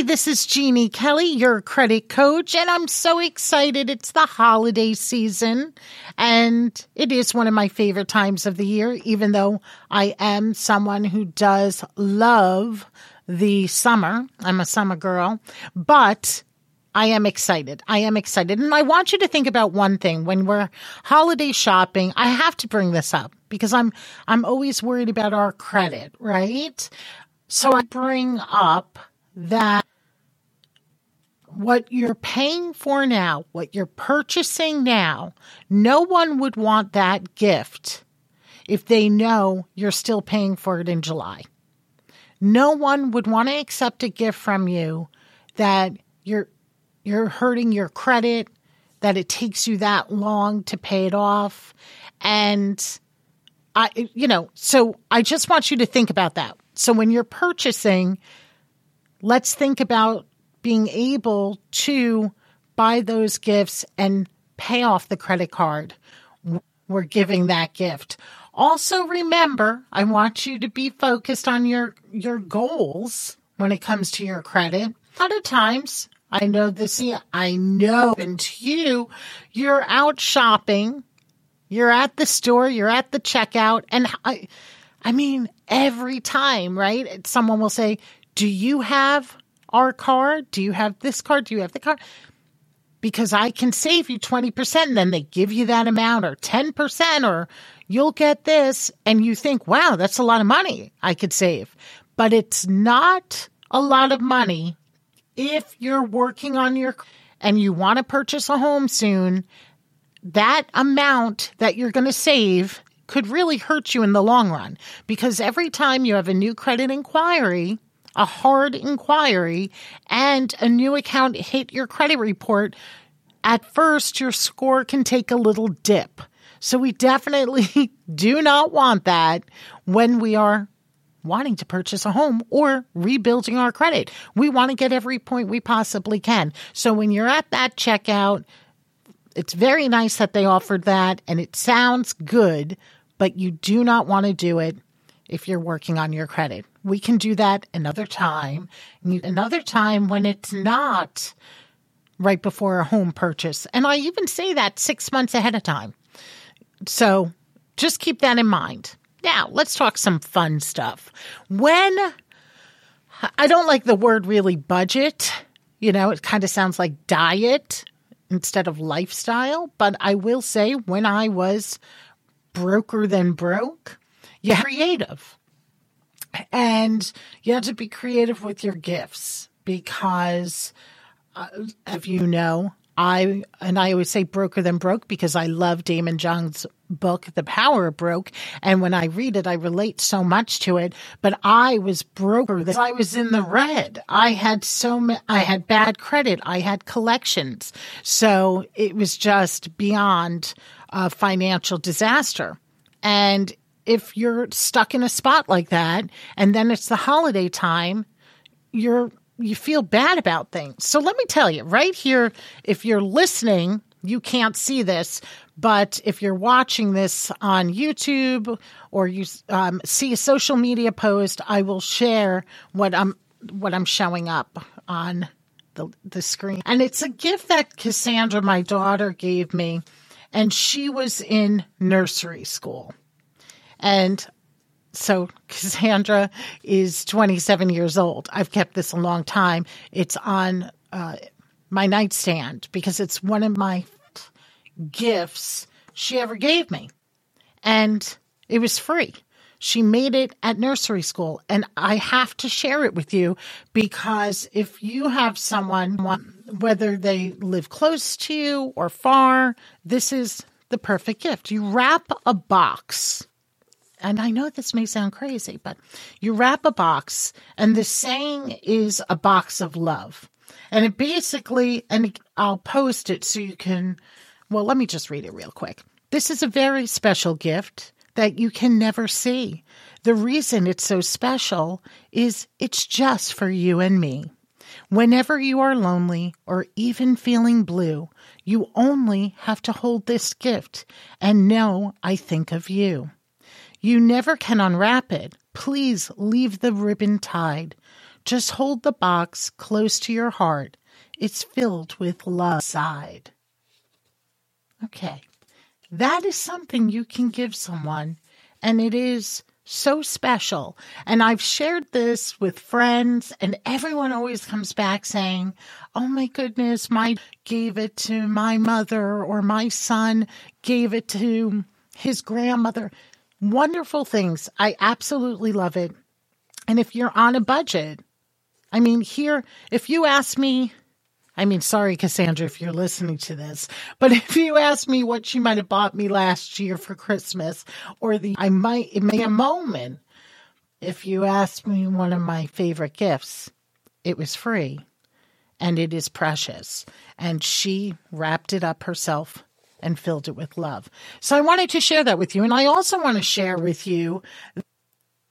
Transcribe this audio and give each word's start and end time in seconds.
Hi, 0.00 0.04
this 0.04 0.26
is 0.26 0.46
Jeannie 0.46 0.88
Kelly, 0.88 1.30
your 1.30 1.60
credit 1.60 2.08
coach, 2.08 2.54
and 2.54 2.70
I'm 2.70 2.88
so 2.88 3.18
excited. 3.18 3.90
It's 3.90 4.12
the 4.12 4.20
holiday 4.20 4.94
season, 4.94 5.74
and 6.16 6.86
it 6.94 7.12
is 7.12 7.34
one 7.34 7.46
of 7.46 7.52
my 7.52 7.68
favorite 7.68 8.08
times 8.08 8.46
of 8.46 8.56
the 8.56 8.64
year, 8.64 8.94
even 9.04 9.32
though 9.32 9.60
I 9.90 10.14
am 10.18 10.54
someone 10.54 11.04
who 11.04 11.26
does 11.26 11.84
love 11.96 12.86
the 13.28 13.66
summer. 13.66 14.24
I'm 14.38 14.60
a 14.60 14.64
summer 14.64 14.96
girl, 14.96 15.38
but 15.76 16.44
I 16.94 17.04
am 17.04 17.26
excited. 17.26 17.82
I 17.86 17.98
am 17.98 18.16
excited. 18.16 18.58
And 18.58 18.74
I 18.74 18.80
want 18.80 19.12
you 19.12 19.18
to 19.18 19.28
think 19.28 19.46
about 19.46 19.72
one 19.72 19.98
thing 19.98 20.24
when 20.24 20.46
we're 20.46 20.70
holiday 21.04 21.52
shopping. 21.52 22.14
I 22.16 22.30
have 22.30 22.56
to 22.56 22.68
bring 22.68 22.92
this 22.92 23.12
up 23.12 23.36
because 23.50 23.74
I'm, 23.74 23.92
I'm 24.26 24.46
always 24.46 24.82
worried 24.82 25.10
about 25.10 25.34
our 25.34 25.52
credit, 25.52 26.14
right? 26.18 26.88
So 27.48 27.74
I 27.74 27.82
bring 27.82 28.40
up 28.50 28.98
that 29.36 29.84
what 31.56 31.90
you're 31.90 32.14
paying 32.14 32.72
for 32.72 33.06
now, 33.06 33.44
what 33.52 33.74
you're 33.74 33.86
purchasing 33.86 34.84
now, 34.84 35.34
no 35.68 36.02
one 36.02 36.38
would 36.38 36.56
want 36.56 36.92
that 36.92 37.34
gift 37.34 38.04
if 38.68 38.84
they 38.84 39.08
know 39.08 39.66
you're 39.74 39.90
still 39.90 40.22
paying 40.22 40.56
for 40.56 40.80
it 40.80 40.88
in 40.88 41.02
July. 41.02 41.42
No 42.40 42.72
one 42.72 43.10
would 43.10 43.26
want 43.26 43.48
to 43.48 43.58
accept 43.58 44.02
a 44.02 44.08
gift 44.08 44.38
from 44.38 44.68
you 44.68 45.08
that 45.56 45.92
you're 46.24 46.48
you're 47.02 47.28
hurting 47.28 47.72
your 47.72 47.88
credit, 47.88 48.48
that 49.00 49.16
it 49.16 49.28
takes 49.28 49.66
you 49.66 49.78
that 49.78 50.12
long 50.12 50.62
to 50.64 50.76
pay 50.76 51.06
it 51.06 51.14
off 51.14 51.74
and 52.20 53.00
I 53.74 53.90
you 54.14 54.28
know, 54.28 54.50
so 54.54 54.96
I 55.10 55.22
just 55.22 55.48
want 55.48 55.70
you 55.70 55.78
to 55.78 55.86
think 55.86 56.10
about 56.10 56.34
that. 56.34 56.56
So 56.74 56.92
when 56.92 57.10
you're 57.10 57.24
purchasing, 57.24 58.18
let's 59.22 59.54
think 59.54 59.80
about 59.80 60.26
being 60.62 60.88
able 60.88 61.58
to 61.70 62.32
buy 62.76 63.00
those 63.00 63.38
gifts 63.38 63.84
and 63.98 64.28
pay 64.56 64.82
off 64.82 65.08
the 65.08 65.16
credit 65.16 65.50
card. 65.50 65.94
We're 66.88 67.02
giving 67.02 67.46
that 67.46 67.72
gift. 67.72 68.16
Also 68.52 69.06
remember, 69.06 69.84
I 69.92 70.04
want 70.04 70.44
you 70.46 70.58
to 70.60 70.68
be 70.68 70.90
focused 70.90 71.46
on 71.46 71.66
your 71.66 71.94
your 72.10 72.38
goals 72.38 73.36
when 73.56 73.72
it 73.72 73.80
comes 73.80 74.10
to 74.12 74.24
your 74.24 74.42
credit. 74.42 74.88
A 75.18 75.22
lot 75.22 75.36
of 75.36 75.42
times, 75.42 76.08
I 76.30 76.46
know 76.46 76.70
this, 76.70 77.02
I 77.32 77.56
know, 77.56 78.14
and 78.16 78.38
to 78.38 78.64
you, 78.64 79.08
you're 79.52 79.84
out 79.86 80.20
shopping, 80.20 81.04
you're 81.68 81.90
at 81.90 82.16
the 82.16 82.26
store, 82.26 82.68
you're 82.68 82.88
at 82.88 83.12
the 83.12 83.20
checkout, 83.20 83.84
and 83.90 84.06
I, 84.24 84.48
I 85.02 85.12
mean, 85.12 85.48
every 85.68 86.20
time, 86.20 86.78
right? 86.78 87.26
Someone 87.26 87.60
will 87.60 87.70
say, 87.70 87.98
Do 88.34 88.46
you 88.48 88.80
have 88.80 89.36
our 89.70 89.92
card? 89.92 90.50
Do 90.50 90.62
you 90.62 90.72
have 90.72 90.98
this 91.00 91.20
card? 91.20 91.44
Do 91.44 91.54
you 91.54 91.60
have 91.62 91.72
the 91.72 91.80
card? 91.80 92.00
Because 93.00 93.32
I 93.32 93.50
can 93.50 93.72
save 93.72 94.10
you 94.10 94.18
20% 94.18 94.82
and 94.82 94.96
then 94.96 95.10
they 95.10 95.22
give 95.22 95.52
you 95.52 95.66
that 95.66 95.88
amount 95.88 96.24
or 96.24 96.36
10% 96.36 97.28
or 97.28 97.48
you'll 97.88 98.12
get 98.12 98.44
this. 98.44 98.90
And 99.06 99.24
you 99.24 99.34
think, 99.34 99.66
wow, 99.66 99.96
that's 99.96 100.18
a 100.18 100.22
lot 100.22 100.40
of 100.40 100.46
money 100.46 100.92
I 101.02 101.14
could 101.14 101.32
save. 101.32 101.74
But 102.16 102.32
it's 102.32 102.66
not 102.66 103.48
a 103.70 103.80
lot 103.80 104.12
of 104.12 104.20
money 104.20 104.76
if 105.36 105.74
you're 105.78 106.04
working 106.04 106.56
on 106.56 106.76
your 106.76 106.96
and 107.40 107.58
you 107.58 107.72
want 107.72 107.96
to 107.96 108.04
purchase 108.04 108.48
a 108.48 108.58
home 108.58 108.88
soon. 108.88 109.44
That 110.22 110.64
amount 110.74 111.52
that 111.58 111.76
you're 111.76 111.92
going 111.92 112.04
to 112.04 112.12
save 112.12 112.82
could 113.06 113.26
really 113.26 113.56
hurt 113.56 113.94
you 113.94 114.02
in 114.02 114.12
the 114.12 114.22
long 114.22 114.50
run 114.50 114.78
because 115.06 115.40
every 115.40 115.70
time 115.70 116.04
you 116.04 116.14
have 116.14 116.28
a 116.28 116.34
new 116.34 116.54
credit 116.54 116.90
inquiry, 116.90 117.78
a 118.16 118.24
hard 118.24 118.74
inquiry, 118.74 119.70
and 120.08 120.54
a 120.60 120.68
new 120.68 120.96
account 120.96 121.36
hit 121.36 121.72
your 121.72 121.86
credit 121.86 122.18
report, 122.18 122.76
at 123.44 123.64
first 123.64 124.20
your 124.20 124.32
score 124.32 124.84
can 124.84 125.04
take 125.04 125.30
a 125.30 125.36
little 125.36 125.68
dip. 125.68 126.20
So 126.58 126.78
we 126.78 126.92
definitely 126.92 127.92
do 128.14 128.42
not 128.42 128.72
want 128.72 129.04
that 129.04 129.44
when 129.84 130.18
we 130.18 130.36
are 130.36 130.68
wanting 131.22 131.56
to 131.56 131.66
purchase 131.66 132.06
a 132.06 132.12
home 132.12 132.42
or 132.50 132.86
rebuilding 132.94 133.56
our 133.56 133.72
credit. 133.72 134.10
We 134.34 134.48
want 134.48 134.70
to 134.70 134.76
get 134.76 134.92
every 134.92 135.18
point 135.18 135.48
we 135.48 135.60
possibly 135.60 136.20
can. 136.20 136.52
So 136.72 136.92
when 136.92 137.10
you're 137.10 137.28
at 137.28 137.50
that 137.50 137.76
checkout, 137.76 138.44
it's 139.36 139.52
very 139.52 139.88
nice 139.88 140.16
that 140.16 140.32
they 140.32 140.44
offered 140.44 140.84
that 140.84 141.22
and 141.28 141.40
it 141.40 141.56
sounds 141.56 142.12
good, 142.12 142.76
but 143.18 143.38
you 143.38 143.50
do 143.50 143.84
not 143.84 144.06
want 144.06 144.26
to 144.26 144.32
do 144.32 144.58
it 144.58 144.76
if 145.30 145.48
you're 145.48 145.60
working 145.60 145.98
on 145.98 146.12
your 146.12 146.26
credit. 146.26 146.66
We 146.84 146.98
can 146.98 147.16
do 147.16 147.34
that 147.36 147.66
another 147.72 148.06
time, 148.06 148.68
another 149.02 149.62
time 149.62 150.08
when 150.08 150.26
it's 150.26 150.52
not 150.52 151.32
right 152.18 152.40
before 152.40 152.80
a 152.80 152.84
home 152.84 153.12
purchase. 153.12 153.66
And 153.72 153.86
I 153.86 153.96
even 153.96 154.26
say 154.26 154.52
that 154.54 154.78
six 154.78 155.10
months 155.10 155.34
ahead 155.34 155.54
of 155.54 155.62
time. 155.62 155.94
So 156.86 157.32
just 157.76 158.00
keep 158.00 158.20
that 158.20 158.38
in 158.38 158.46
mind. 158.46 158.96
Now, 159.22 159.48
let's 159.50 159.74
talk 159.74 159.98
some 159.98 160.18
fun 160.18 160.60
stuff. 160.60 161.12
When 161.48 161.96
I 163.38 163.46
don't 163.46 163.66
like 163.66 163.84
the 163.84 163.94
word 163.94 164.26
really 164.26 164.56
budget, 164.56 165.32
you 165.78 165.92
know, 165.92 166.10
it 166.10 166.22
kind 166.22 166.44
of 166.44 166.50
sounds 166.50 166.78
like 166.78 167.06
diet 167.06 167.84
instead 168.30 168.68
of 168.68 168.80
lifestyle, 168.80 169.72
but 169.78 169.96
I 170.00 170.14
will 170.14 170.42
say 170.42 170.72
when 170.72 171.04
I 171.04 171.28
was 171.28 171.78
broker 172.52 173.06
than 173.06 173.32
broke, 173.32 173.98
yeah, 174.42 174.60
creative. 174.62 175.38
And 176.52 177.10
you 177.42 177.54
have 177.54 177.64
to 177.64 177.74
be 177.74 177.88
creative 177.88 178.44
with 178.44 178.62
your 178.62 178.74
gifts 178.74 179.48
because, 179.64 180.72
uh, 181.34 181.48
if 181.86 182.06
you 182.06 182.26
know, 182.26 182.72
I, 182.96 183.44
and 183.60 183.78
I 183.78 183.92
always 183.92 184.10
say 184.10 184.24
broker 184.24 184.62
than 184.62 184.76
broke 184.78 185.08
because 185.08 185.34
I 185.34 185.46
love 185.46 185.84
Daymond 185.84 186.18
John's 186.18 186.66
book, 186.90 187.28
The 187.34 187.42
Power 187.42 187.86
of 187.86 187.96
Broke. 187.96 188.30
And 188.62 188.80
when 188.82 188.92
I 188.92 189.06
read 189.06 189.36
it, 189.36 189.46
I 189.46 189.54
relate 189.54 190.00
so 190.00 190.22
much 190.22 190.60
to 190.60 190.76
it. 190.76 190.94
But 191.22 191.38
I 191.42 191.78
was 191.78 192.02
broker 192.02 192.62
that 192.62 192.76
I 192.76 192.92
was 192.92 193.16
in 193.16 193.30
the 193.30 193.42
red. 193.42 194.02
I 194.08 194.32
had 194.32 194.64
so 194.64 195.00
many, 195.00 195.20
I 195.28 195.38
had 195.38 195.66
bad 195.66 195.98
credit. 195.98 196.40
I 196.42 196.60
had 196.60 196.84
collections. 196.84 197.72
So 198.02 198.66
it 198.74 198.94
was 198.94 199.16
just 199.16 199.76
beyond 199.78 200.52
a 200.90 201.08
financial 201.08 201.78
disaster. 201.78 202.58
And 203.02 203.52
if 203.86 204.16
you're 204.16 204.48
stuck 204.52 204.94
in 204.94 205.02
a 205.02 205.08
spot 205.08 205.48
like 205.48 205.70
that 205.70 206.04
and 206.36 206.54
then 206.54 206.70
it's 206.70 206.88
the 206.88 206.96
holiday 206.96 207.48
time, 207.48 208.06
you're 208.72 209.10
you 209.38 209.54
feel 209.54 209.82
bad 209.82 210.18
about 210.18 210.50
things. 210.50 210.84
So 210.84 211.00
let 211.00 211.16
me 211.16 211.24
tell 211.26 211.50
you, 211.50 211.64
right 211.64 211.94
here, 211.94 212.32
if 212.62 212.84
you're 212.84 213.00
listening, 213.00 213.80
you 214.02 214.20
can't 214.20 214.56
see 214.56 214.82
this, 214.82 215.20
but 215.56 216.00
if 216.04 216.22
you're 216.22 216.34
watching 216.34 216.92
this 216.92 217.30
on 217.40 217.72
YouTube 217.72 218.58
or 218.90 219.06
you 219.06 219.24
um, 219.48 219.80
see 219.84 220.12
a 220.12 220.16
social 220.16 220.56
media 220.56 220.92
post, 220.92 221.40
I 221.46 221.62
will 221.62 221.80
share 221.80 222.44
what 222.72 222.94
I'm 222.94 223.16
what 223.50 223.72
I'm 223.72 223.84
showing 223.84 224.28
up 224.28 224.64
on 224.88 225.28
the 225.74 225.88
the 226.04 226.22
screen, 226.22 226.62
and 226.66 226.82
it's 226.82 227.02
a 227.02 227.08
gift 227.08 227.48
that 227.48 227.76
Cassandra, 227.76 228.42
my 228.42 228.62
daughter, 228.62 229.12
gave 229.12 229.54
me, 229.54 229.82
and 230.32 230.52
she 230.52 230.88
was 230.88 231.20
in 231.20 231.64
nursery 231.78 232.44
school. 232.44 232.94
And 233.80 234.24
so 234.92 235.28
Cassandra 235.48 236.30
is 236.62 237.04
27 237.04 237.70
years 237.70 237.98
old. 237.98 238.28
I've 238.32 238.50
kept 238.50 238.74
this 238.74 238.92
a 238.92 238.96
long 238.96 239.24
time. 239.24 239.66
It's 239.92 240.16
on 240.16 240.70
uh, 240.92 241.16
my 241.70 241.86
nightstand 241.86 242.68
because 242.72 243.00
it's 243.00 243.22
one 243.22 243.42
of 243.42 243.56
my 243.56 243.84
gifts 244.90 245.66
she 245.92 246.18
ever 246.18 246.36
gave 246.36 246.70
me. 246.70 246.88
And 247.62 248.16
it 248.48 248.58
was 248.58 248.78
free. 248.78 249.14
She 249.58 249.82
made 249.82 250.14
it 250.14 250.34
at 250.42 250.58
nursery 250.58 251.02
school. 251.02 251.42
And 251.48 251.66
I 251.76 251.96
have 251.96 252.34
to 252.38 252.48
share 252.48 252.84
it 252.84 252.94
with 252.94 253.12
you 253.12 253.36
because 253.74 254.48
if 254.52 254.82
you 254.82 255.08
have 255.08 255.36
someone, 255.36 255.98
whether 256.58 256.96
they 256.96 257.32
live 257.40 257.68
close 257.68 258.16
to 258.18 258.34
you 258.34 258.72
or 258.74 258.88
far, 258.88 259.54
this 259.84 260.12
is 260.12 260.42
the 260.70 260.78
perfect 260.78 261.22
gift. 261.22 261.50
You 261.50 261.68
wrap 261.68 262.10
a 262.24 262.32
box 262.32 263.26
and 264.00 264.20
I 264.20 264.30
know 264.30 264.50
this 264.50 264.74
may 264.74 264.86
sound 264.86 265.12
crazy, 265.12 265.58
but 265.62 265.76
you 266.20 266.32
wrap 266.32 266.64
a 266.64 266.72
box, 266.72 267.32
and 267.56 267.74
the 267.74 267.84
saying 267.84 268.58
is 268.62 269.02
a 269.08 269.16
box 269.16 269.60
of 269.60 269.76
love. 269.76 270.30
And 270.70 270.84
it 270.84 270.96
basically, 270.96 271.84
and 271.90 272.18
I'll 272.36 272.58
post 272.58 273.10
it 273.10 273.24
so 273.24 273.40
you 273.40 273.56
can, 273.56 273.96
well, 274.50 274.64
let 274.64 274.76
me 274.76 274.86
just 274.86 275.10
read 275.10 275.24
it 275.24 275.34
real 275.34 275.50
quick. 275.50 275.82
This 276.10 276.30
is 276.30 276.42
a 276.42 276.48
very 276.48 276.86
special 276.86 277.34
gift 277.34 277.92
that 278.14 278.38
you 278.38 278.50
can 278.50 278.78
never 278.78 279.08
see. 279.08 279.64
The 280.02 280.14
reason 280.14 280.66
it's 280.66 280.84
so 280.84 281.00
special 281.00 281.82
is 282.12 282.46
it's 282.58 282.86
just 282.86 283.34
for 283.34 283.48
you 283.48 283.80
and 283.80 284.00
me. 284.00 284.30
Whenever 284.88 285.38
you 285.38 285.60
are 285.60 285.74
lonely 285.74 286.34
or 286.46 286.66
even 286.76 287.16
feeling 287.16 287.64
blue, 287.64 288.08
you 288.44 288.70
only 288.74 289.34
have 289.38 289.60
to 289.62 289.72
hold 289.72 290.06
this 290.06 290.32
gift 290.34 290.84
and 291.20 291.48
know 291.48 291.92
I 292.02 292.16
think 292.16 292.52
of 292.52 292.70
you. 292.70 293.10
You 293.80 294.00
never 294.00 294.36
can 294.36 294.60
unwrap 294.60 295.12
it. 295.12 295.36
Please 295.54 296.10
leave 296.16 296.60
the 296.60 296.72
ribbon 296.72 297.18
tied. 297.18 297.76
Just 298.24 298.52
hold 298.52 298.82
the 298.82 298.92
box 298.92 299.50
close 299.50 300.00
to 300.00 300.12
your 300.12 300.30
heart. 300.30 300.76
It's 301.18 301.44
filled 301.44 301.96
with 301.98 302.26
love 302.26 302.62
side. 302.62 303.32
Okay. 304.84 305.22
That 305.90 306.24
is 306.24 306.36
something 306.36 306.88
you 306.90 307.04
can 307.04 307.30
give 307.30 307.54
someone, 307.56 308.18
and 308.62 308.80
it 308.80 308.94
is 308.94 309.42
so 309.64 310.02
special. 310.02 310.78
And 311.06 311.22
I've 311.22 311.40
shared 311.42 311.92
this 311.92 312.40
with 312.40 312.58
friends, 312.60 313.32
and 313.40 313.58
everyone 313.66 314.12
always 314.12 314.44
comes 314.44 314.72
back 314.72 315.06
saying, 315.06 315.54
Oh 315.94 316.08
my 316.08 316.26
goodness, 316.26 316.90
my 316.90 317.16
gave 317.44 317.78
it 317.78 317.96
to 317.98 318.28
my 318.28 318.58
mother, 318.58 319.24
or 319.24 319.42
my 319.42 319.68
son 319.68 320.28
gave 320.62 320.94
it 320.94 321.08
to 321.08 321.64
his 321.96 322.20
grandmother. 322.22 322.90
Wonderful 323.40 324.04
things. 324.04 324.48
I 324.58 324.76
absolutely 324.80 325.52
love 325.52 325.76
it. 325.76 325.92
And 326.68 326.78
if 326.78 326.94
you're 326.94 327.12
on 327.14 327.34
a 327.34 327.40
budget, 327.40 328.00
I 328.72 328.80
mean, 328.80 329.00
here, 329.00 329.44
if 329.70 329.88
you 329.88 330.04
ask 330.04 330.38
me, 330.38 330.72
I 331.36 331.44
mean, 331.46 331.60
sorry, 331.60 331.96
Cassandra, 331.96 332.46
if 332.46 332.60
you're 332.60 332.72
listening 332.72 333.18
to 333.18 333.34
this, 333.34 333.66
but 333.98 334.12
if 334.12 334.36
you 334.36 334.58
ask 334.58 334.88
me 334.88 335.04
what 335.04 335.24
she 335.26 335.38
might 335.38 335.56
have 335.56 335.68
bought 335.68 335.94
me 335.94 336.08
last 336.08 336.58
year 336.58 336.76
for 336.76 336.94
Christmas, 336.94 337.64
or 338.00 338.18
the, 338.18 338.34
I 338.38 338.50
might, 338.50 338.90
it 338.92 339.02
may 339.02 339.22
a 339.22 339.30
moment. 339.30 340.00
If 340.80 341.06
you 341.06 341.24
ask 341.24 341.66
me 341.66 341.86
one 341.86 342.12
of 342.12 342.22
my 342.22 342.46
favorite 342.46 342.94
gifts, 342.94 343.50
it 344.04 344.16
was 344.16 344.34
free 344.34 344.80
and 345.58 345.78
it 345.78 345.92
is 345.92 346.08
precious. 346.08 346.86
And 347.18 347.44
she 347.44 347.94
wrapped 348.10 348.52
it 348.52 348.64
up 348.64 348.84
herself 348.84 349.44
and 349.82 349.98
filled 349.98 350.28
it 350.28 350.36
with 350.36 350.58
love. 350.58 350.88
So 351.20 351.36
I 351.36 351.40
wanted 351.40 351.70
to 351.70 351.80
share 351.80 352.04
that 352.04 352.18
with 352.18 352.34
you. 352.34 352.44
And 352.44 352.54
I 352.54 352.66
also 352.66 353.00
want 353.02 353.16
to 353.16 353.22
share 353.22 353.56
with 353.56 353.86
you 353.86 354.22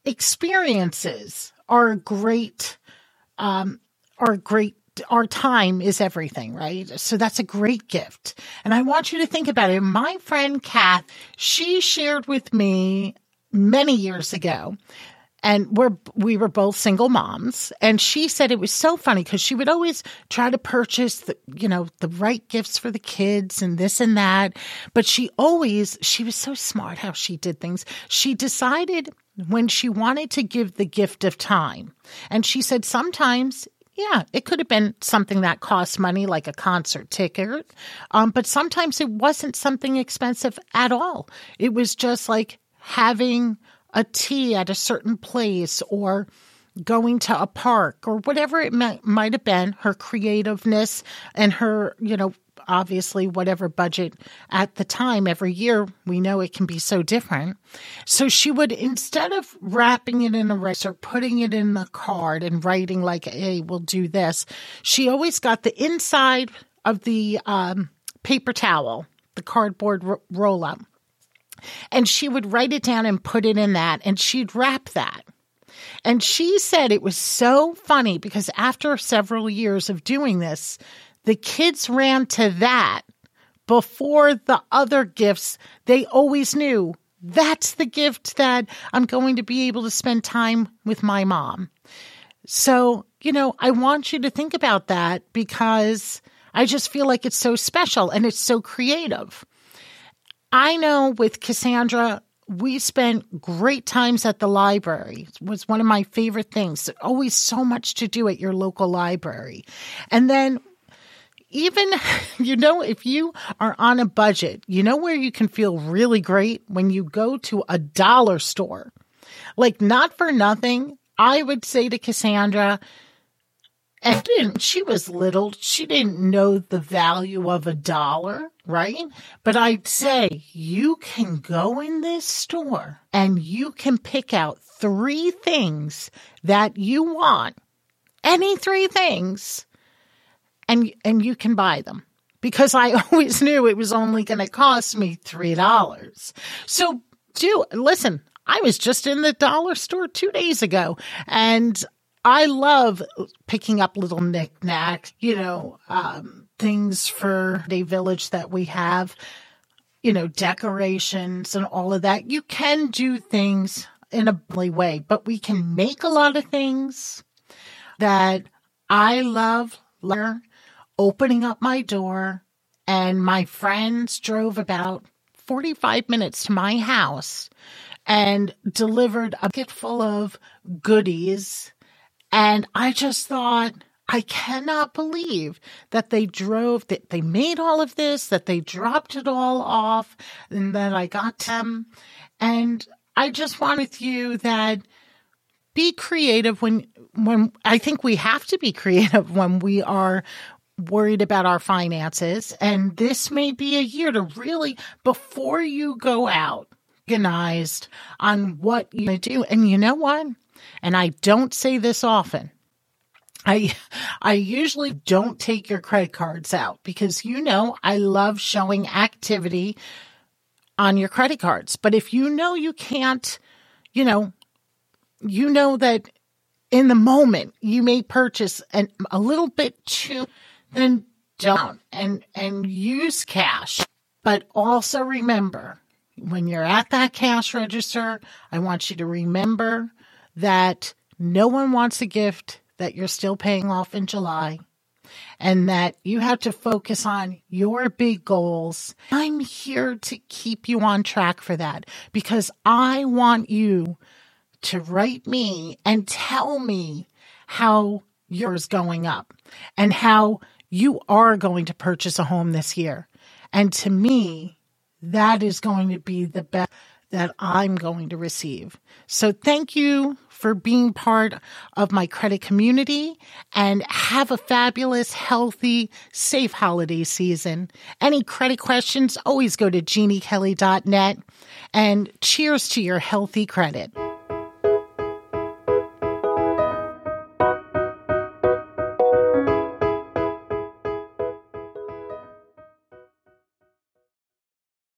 experiences 0.06 1.54
are 1.68 1.96
great, 1.96 2.78
um, 3.38 3.80
are 4.18 4.38
great 4.38 4.76
our 5.10 5.26
time 5.26 5.82
is 5.82 6.02
everything, 6.02 6.54
right? 6.54 6.90
So 7.00 7.18
that's 7.18 7.40
a 7.40 7.44
great 7.44 7.88
gift. 7.88 8.40
And 8.66 8.74
I 8.74 8.82
want 8.82 9.14
you 9.14 9.20
to 9.20 9.28
think 9.28 9.48
about 9.48 9.70
it. 9.70 9.82
My 9.82 10.18
friend 10.22 10.62
Kath, 10.62 11.06
she 11.38 11.82
shared 11.82 12.28
with 12.28 12.54
me 12.54 13.16
many 13.52 13.96
years 13.96 14.34
ago 14.34 14.76
and 15.44 15.78
we're 15.78 15.96
we 16.16 16.38
were 16.38 16.48
both 16.48 16.76
single 16.76 17.10
moms 17.10 17.72
and 17.82 18.00
she 18.00 18.28
said 18.28 18.52
it 18.52 18.60
was 18.60 18.72
so 18.72 18.98
funny 18.98 19.24
because 19.24 19.42
she 19.42 19.56
would 19.56 19.70
always 19.70 20.04
try 20.30 20.50
to 20.50 20.58
purchase 20.58 21.22
the 21.22 21.38
you 21.56 21.68
know 21.68 21.88
the 22.00 22.08
right 22.08 22.48
gifts 22.50 22.78
for 22.78 22.92
the 22.92 23.00
kids 23.00 23.62
and 23.62 23.78
this 23.78 24.02
and 24.02 24.18
that 24.18 24.58
but 24.94 25.06
she 25.06 25.30
always 25.38 25.98
she 26.02 26.24
was 26.24 26.36
so 26.36 26.54
smart 26.54 26.98
how 26.98 27.12
she 27.12 27.38
did 27.38 27.60
things 27.60 27.86
she 28.08 28.34
decided 28.34 29.10
when 29.48 29.68
she 29.68 29.88
wanted 29.88 30.30
to 30.30 30.44
give 30.44 30.74
the 30.76 30.86
gift 30.86 31.24
of 31.24 31.38
time 31.38 31.94
and 32.30 32.46
she 32.46 32.62
said 32.62 32.84
sometimes 32.84 33.68
yeah, 33.96 34.24
it 34.32 34.46
could 34.46 34.60
have 34.60 34.70
been 34.70 34.96
something 35.02 35.42
that 35.42 35.60
cost 35.60 36.00
money, 36.00 36.26
like 36.26 36.48
a 36.48 36.54
concert 36.54 37.12
ticket. 37.12 37.74
Um, 38.12 38.32
but 38.32 38.46
sometimes 38.46 39.02
it 39.02 39.10
wasn't 39.10 39.58
something 39.58 39.98
expensive 39.98 40.58
at 40.74 40.94
all. 40.94 41.28
It 41.58 41.74
was 41.74 41.96
just 41.96 42.30
like 42.30 42.60
having 42.80 43.58
a 43.94 44.04
tea 44.04 44.56
at 44.56 44.70
a 44.70 44.76
certain 44.76 45.18
place 45.18 45.82
or 45.90 46.28
going 46.84 47.20
to 47.20 47.42
a 47.42 47.48
park 47.48 48.08
or 48.08 48.18
whatever 48.20 48.60
it 48.62 48.74
might, 48.74 49.34
have 49.34 49.44
been, 49.44 49.74
her 49.80 49.94
creativeness 49.94 51.04
and 51.36 51.54
her, 51.54 51.96
you 52.00 52.16
know, 52.18 52.34
obviously 52.68 53.26
whatever 53.28 53.68
budget 53.68 54.14
at 54.52 54.76
the 54.76 54.84
time 54.86 55.28
every 55.28 55.52
year 55.52 55.88
we 56.06 56.22
know 56.22 56.40
it 56.40 56.54
can 56.54 56.66
be 56.66 56.78
so 56.78 57.02
different. 57.02 57.58
So 58.06 58.30
she 58.30 58.52
would 58.52 58.72
instead 58.72 59.32
of 59.32 59.58
wrapping 59.60 60.22
it 60.22 60.36
in 60.36 60.52
a 60.52 60.56
rice 60.56 60.86
or 60.86 60.94
putting 60.94 61.40
it 61.40 61.54
in 61.54 61.76
a 61.76 61.88
card 61.88 62.44
and 62.44 62.64
writing 62.64 63.02
like 63.02 63.26
hey 63.26 63.62
we'll 63.62 63.80
do 63.80 64.08
this 64.08 64.46
she 64.84 65.10
always 65.10 65.40
got 65.40 65.64
the 65.64 65.84
inside 65.84 66.52
of 66.86 67.04
the 67.04 67.40
um, 67.46 67.90
paper 68.24 68.54
towel 68.54 69.06
the 69.36 69.42
cardboard 69.42 70.04
roll 70.30 70.64
up 70.64 70.80
and 71.92 72.08
she 72.08 72.30
would 72.30 72.52
write 72.52 72.74
it 72.74 72.84
down 72.84 73.06
and 73.06 73.24
put 73.24 73.46
it 73.46 73.58
in 73.58 73.74
that, 73.74 74.02
and 74.06 74.20
she'd 74.20 74.56
wrap 74.56 74.90
that. 74.90 75.24
And 76.04 76.24
she 76.24 76.60
said 76.60 76.92
it 76.92 77.02
was 77.02 77.18
so 77.18 77.74
funny 77.74 78.18
because 78.18 78.50
after 78.56 78.98
several 78.98 79.50
years 79.50 79.90
of 79.90 80.04
doing 80.04 80.40
this, 80.40 80.78
the 81.26 81.36
kids 81.36 81.90
ran 81.90 82.26
to 82.28 82.50
that 82.60 83.02
before 83.68 84.36
the 84.36 84.62
other 84.72 85.06
gifts. 85.06 85.58
They 85.86 86.06
always 86.06 86.56
knew 86.56 86.96
that's 87.22 87.76
the 87.76 87.86
gift 87.86 88.38
that 88.38 88.68
I'm 88.94 89.06
going 89.06 89.36
to 89.36 89.44
be 89.44 89.68
able 89.68 89.84
to 89.84 89.92
spend 89.92 90.24
time 90.24 90.70
with 90.86 91.04
my 91.04 91.26
mom. 91.26 91.70
So, 92.46 93.06
you 93.22 93.32
know, 93.32 93.54
I 93.60 93.72
want 93.72 94.14
you 94.14 94.20
to 94.20 94.30
think 94.30 94.54
about 94.54 94.88
that 94.88 95.22
because 95.34 96.22
I 96.54 96.66
just 96.66 96.92
feel 96.92 97.06
like 97.06 97.26
it's 97.26 97.38
so 97.38 97.56
special 97.56 98.10
and 98.10 98.26
it's 98.26 98.40
so 98.40 98.62
creative. 98.62 99.46
I 100.52 100.78
know 100.78 101.12
with 101.12 101.40
Cassandra, 101.40 102.22
we 102.48 102.80
spent 102.80 103.40
great 103.40 103.86
times 103.86 104.26
at 104.26 104.40
the 104.40 104.48
library. 104.48 105.28
It 105.30 105.42
was 105.42 105.68
one 105.68 105.80
of 105.80 105.86
my 105.86 106.04
favorite 106.04 106.52
things. 106.52 106.90
Always 107.02 107.36
so 107.36 107.64
much 107.64 107.94
to 107.96 108.08
do 108.08 108.28
at 108.28 108.40
your 108.40 108.54
local 108.54 108.88
library. 108.88 109.64
And 110.10 110.30
then 110.30 110.60
even, 111.50 111.92
you 112.40 112.56
know, 112.56 112.82
if 112.82 113.06
you 113.06 113.34
are 113.60 113.76
on 113.78 114.00
a 114.00 114.06
budget, 114.06 114.64
you 114.68 114.82
know 114.82 114.98
where 114.98 115.16
you 115.16 115.32
can 115.32 115.48
feel 115.48 115.78
really 115.78 116.22
great 116.22 116.64
when 116.68 116.90
you 116.90 117.04
go 117.04 117.38
to 117.38 117.64
a 117.70 117.78
dollar 117.78 118.40
store. 118.40 118.92
Like, 119.56 119.80
not 119.80 120.18
for 120.18 120.32
nothing, 120.32 120.98
I 121.20 121.44
would 121.44 121.66
say 121.66 121.90
to 121.90 122.00
Cassandra, 122.00 122.80
and 124.02 124.62
she 124.62 124.84
was 124.84 125.10
little, 125.10 125.52
she 125.60 125.86
didn't 125.86 126.20
know 126.20 126.60
the 126.60 126.80
value 126.80 127.50
of 127.50 127.68
a 127.68 127.74
dollar, 127.74 128.50
right? 128.66 129.06
But 129.44 129.56
I'd 129.56 129.88
say 129.88 130.44
you 130.52 130.96
can 130.98 131.38
go 131.38 131.80
in 131.80 132.02
this 132.02 132.26
store 132.26 133.02
and 133.12 133.42
you 133.42 133.72
can 133.72 133.98
pick 133.98 134.34
out 134.34 134.60
three 134.60 135.32
things 135.32 136.12
that 136.44 136.78
you 136.78 137.04
want, 137.04 137.58
any 138.24 138.56
three 138.56 138.88
things, 138.88 139.66
and, 140.68 140.94
and 141.04 141.24
you 141.24 141.36
can 141.36 141.56
buy 141.56 141.82
them 141.82 142.06
because 142.42 142.74
I 142.74 142.92
always 143.12 143.42
knew 143.42 143.68
it 143.68 143.78
was 143.78 143.92
only 143.92 144.24
going 144.24 144.40
to 144.40 144.48
cost 144.48 144.98
me 144.98 145.18
$3. 145.18 146.34
So 146.66 147.02
do 147.34 147.66
listen, 147.74 148.22
I 148.48 148.62
was 148.62 148.78
just 148.78 149.08
in 149.08 149.22
the 149.22 149.34
dollar 149.34 149.76
store 149.76 150.08
two 150.08 150.32
days 150.32 150.64
ago 150.64 150.98
and 151.28 151.84
I 152.24 152.46
love 152.46 153.02
picking 153.48 153.80
up 153.80 153.96
little 153.96 154.20
knickknacks, 154.20 155.14
you 155.20 155.36
know, 155.36 155.80
um, 155.88 156.48
things 156.58 157.08
for 157.08 157.64
the 157.70 157.84
village 157.84 158.32
that 158.32 158.52
we 158.52 158.66
have, 158.66 159.16
you 160.04 160.12
know, 160.12 160.28
decorations 160.28 161.56
and 161.56 161.66
all 161.66 161.94
of 161.94 162.02
that. 162.02 162.30
You 162.30 162.42
can 162.42 162.88
do 162.88 163.20
things 163.20 163.88
in 164.12 164.28
a 164.28 164.42
way, 164.70 165.00
but 165.00 165.26
we 165.26 165.40
can 165.40 165.76
make 165.76 166.04
a 166.04 166.10
lot 166.10 166.36
of 166.36 166.46
things 166.46 167.24
that 168.00 168.44
I 168.90 169.22
love. 169.22 169.80
Opening 170.98 171.44
up 171.46 171.62
my 171.62 171.82
door, 171.82 172.44
and 172.88 173.24
my 173.24 173.46
friends 173.46 174.20
drove 174.20 174.58
about 174.58 175.06
45 175.36 176.10
minutes 176.10 176.46
to 176.46 176.52
my 176.52 176.78
house 176.78 177.50
and 178.06 178.54
delivered 178.70 179.36
a 179.42 179.50
kit 179.50 179.72
full 179.72 180.02
of 180.02 180.38
goodies 180.82 181.72
and 182.32 182.68
I 182.76 182.92
just 182.92 183.28
thought, 183.28 183.74
I 184.08 184.22
cannot 184.22 184.94
believe 184.94 185.60
that 185.92 186.10
they 186.10 186.26
drove, 186.26 186.88
that 186.88 187.10
they 187.10 187.22
made 187.22 187.60
all 187.60 187.80
of 187.80 187.96
this, 187.96 188.28
that 188.28 188.48
they 188.48 188.60
dropped 188.60 189.16
it 189.16 189.28
all 189.28 189.62
off, 189.62 190.18
and 190.50 190.74
that 190.74 190.94
I 190.94 191.06
got 191.06 191.38
them. 191.40 191.86
And 192.40 192.86
I 193.16 193.30
just 193.30 193.60
want 193.60 193.80
with 193.80 194.02
you 194.02 194.38
that 194.38 194.80
be 195.76 195.92
creative 195.92 196.62
when, 196.62 196.88
when 197.14 197.52
I 197.64 197.78
think 197.78 198.04
we 198.04 198.16
have 198.16 198.46
to 198.48 198.58
be 198.58 198.72
creative 198.74 199.36
when 199.36 199.60
we 199.60 199.84
are 199.84 200.24
worried 200.90 201.22
about 201.22 201.46
our 201.46 201.60
finances. 201.60 202.52
And 202.60 202.98
this 202.98 203.30
may 203.30 203.52
be 203.52 203.78
a 203.78 203.82
year 203.82 204.12
to 204.12 204.22
really, 204.22 204.78
before 205.04 205.62
you 205.62 205.98
go 205.98 206.28
out, 206.28 206.68
organized 207.10 207.88
on 208.20 208.60
what 208.60 208.94
you 208.94 209.18
do. 209.18 209.44
And 209.44 209.68
you 209.70 209.78
know 209.78 209.96
what? 209.96 210.28
And 210.82 210.96
I 210.96 211.10
don't 211.22 211.54
say 211.54 211.78
this 211.78 212.04
often. 212.04 212.52
I 213.46 213.74
I 214.22 214.34
usually 214.34 214.92
don't 214.92 215.40
take 215.40 215.70
your 215.70 215.80
credit 215.80 216.14
cards 216.14 216.54
out 216.54 216.80
because 216.84 217.26
you 217.26 217.42
know 217.42 217.76
I 217.84 217.98
love 217.98 218.40
showing 218.40 218.88
activity 218.88 219.78
on 220.78 220.98
your 220.98 221.10
credit 221.10 221.40
cards. 221.40 221.76
But 221.76 221.94
if 221.94 222.14
you 222.14 222.30
know 222.30 222.56
you 222.56 222.74
can't, 222.74 223.40
you 223.94 224.06
know, 224.06 224.34
you 225.22 225.50
know 225.50 225.78
that 225.78 226.10
in 226.72 226.88
the 226.88 226.96
moment 226.96 227.54
you 227.62 227.84
may 227.84 228.02
purchase 228.02 228.62
an, 228.72 228.90
a 229.12 229.20
little 229.20 229.50
bit 229.50 229.84
too, 229.86 230.26
then 230.74 231.06
don't 231.38 231.82
and 231.92 232.26
and 232.36 232.66
use 232.66 233.26
cash. 233.26 233.82
But 234.24 234.46
also 234.54 235.02
remember 235.02 235.80
when 236.18 236.48
you're 236.48 236.64
at 236.64 236.90
that 236.90 237.14
cash 237.14 237.54
register, 237.54 238.20
I 238.52 238.60
want 238.60 238.90
you 238.90 238.98
to 238.98 239.06
remember 239.06 239.92
that 240.40 240.94
no 241.18 241.48
one 241.48 241.72
wants 241.72 242.02
a 242.02 242.06
gift 242.06 242.62
that 242.78 242.96
you're 242.96 243.08
still 243.08 243.36
paying 243.36 243.70
off 243.70 243.94
in 243.94 244.06
July 244.06 244.60
and 245.40 245.68
that 245.68 245.96
you 246.04 246.20
have 246.20 246.40
to 246.40 246.52
focus 246.52 247.06
on 247.06 247.42
your 247.50 247.90
big 247.90 248.24
goals. 248.24 248.96
I'm 249.12 249.40
here 249.40 249.96
to 249.96 250.18
keep 250.30 250.70
you 250.70 250.80
on 250.80 251.04
track 251.04 251.42
for 251.42 251.58
that 251.58 251.86
because 252.14 252.52
I 252.66 253.06
want 253.06 253.50
you 253.50 253.98
to 254.62 254.80
write 254.80 255.28
me 255.28 255.78
and 255.86 256.08
tell 256.08 256.60
me 256.60 257.08
how 257.48 258.04
yours 258.30 258.68
going 258.68 259.06
up 259.08 259.34
and 259.78 259.92
how 259.92 260.40
you 260.70 261.02
are 261.10 261.36
going 261.36 261.66
to 261.66 261.74
purchase 261.74 262.20
a 262.20 262.24
home 262.24 262.52
this 262.52 262.78
year. 262.78 263.08
And 263.52 263.74
to 263.74 263.90
me, 263.90 264.58
that 265.02 265.44
is 265.44 265.60
going 265.60 265.90
to 265.90 266.00
be 266.00 266.26
the 266.26 266.44
best 266.44 266.72
that 267.12 267.34
I'm 267.40 267.76
going 267.76 268.10
to 268.10 268.18
receive. 268.18 268.80
So 269.08 269.32
thank 269.32 269.76
you 269.76 270.18
for 270.40 270.56
being 270.56 270.94
part 270.94 271.34
of 271.76 271.92
my 271.92 272.08
credit 272.08 272.40
community 272.40 273.14
and 273.54 273.84
have 273.90 274.32
a 274.32 274.38
fabulous, 274.38 275.12
healthy, 275.12 275.90
safe 276.14 276.54
holiday 276.54 277.04
season. 277.04 277.70
Any 278.00 278.24
credit 278.24 278.58
questions, 278.58 279.18
always 279.26 279.58
go 279.58 279.70
to 279.70 279.82
jeanniekelly.net 279.82 281.18
and 281.74 282.10
cheers 282.22 282.70
to 282.70 282.82
your 282.82 283.00
healthy 283.00 283.46
credit. 283.46 283.92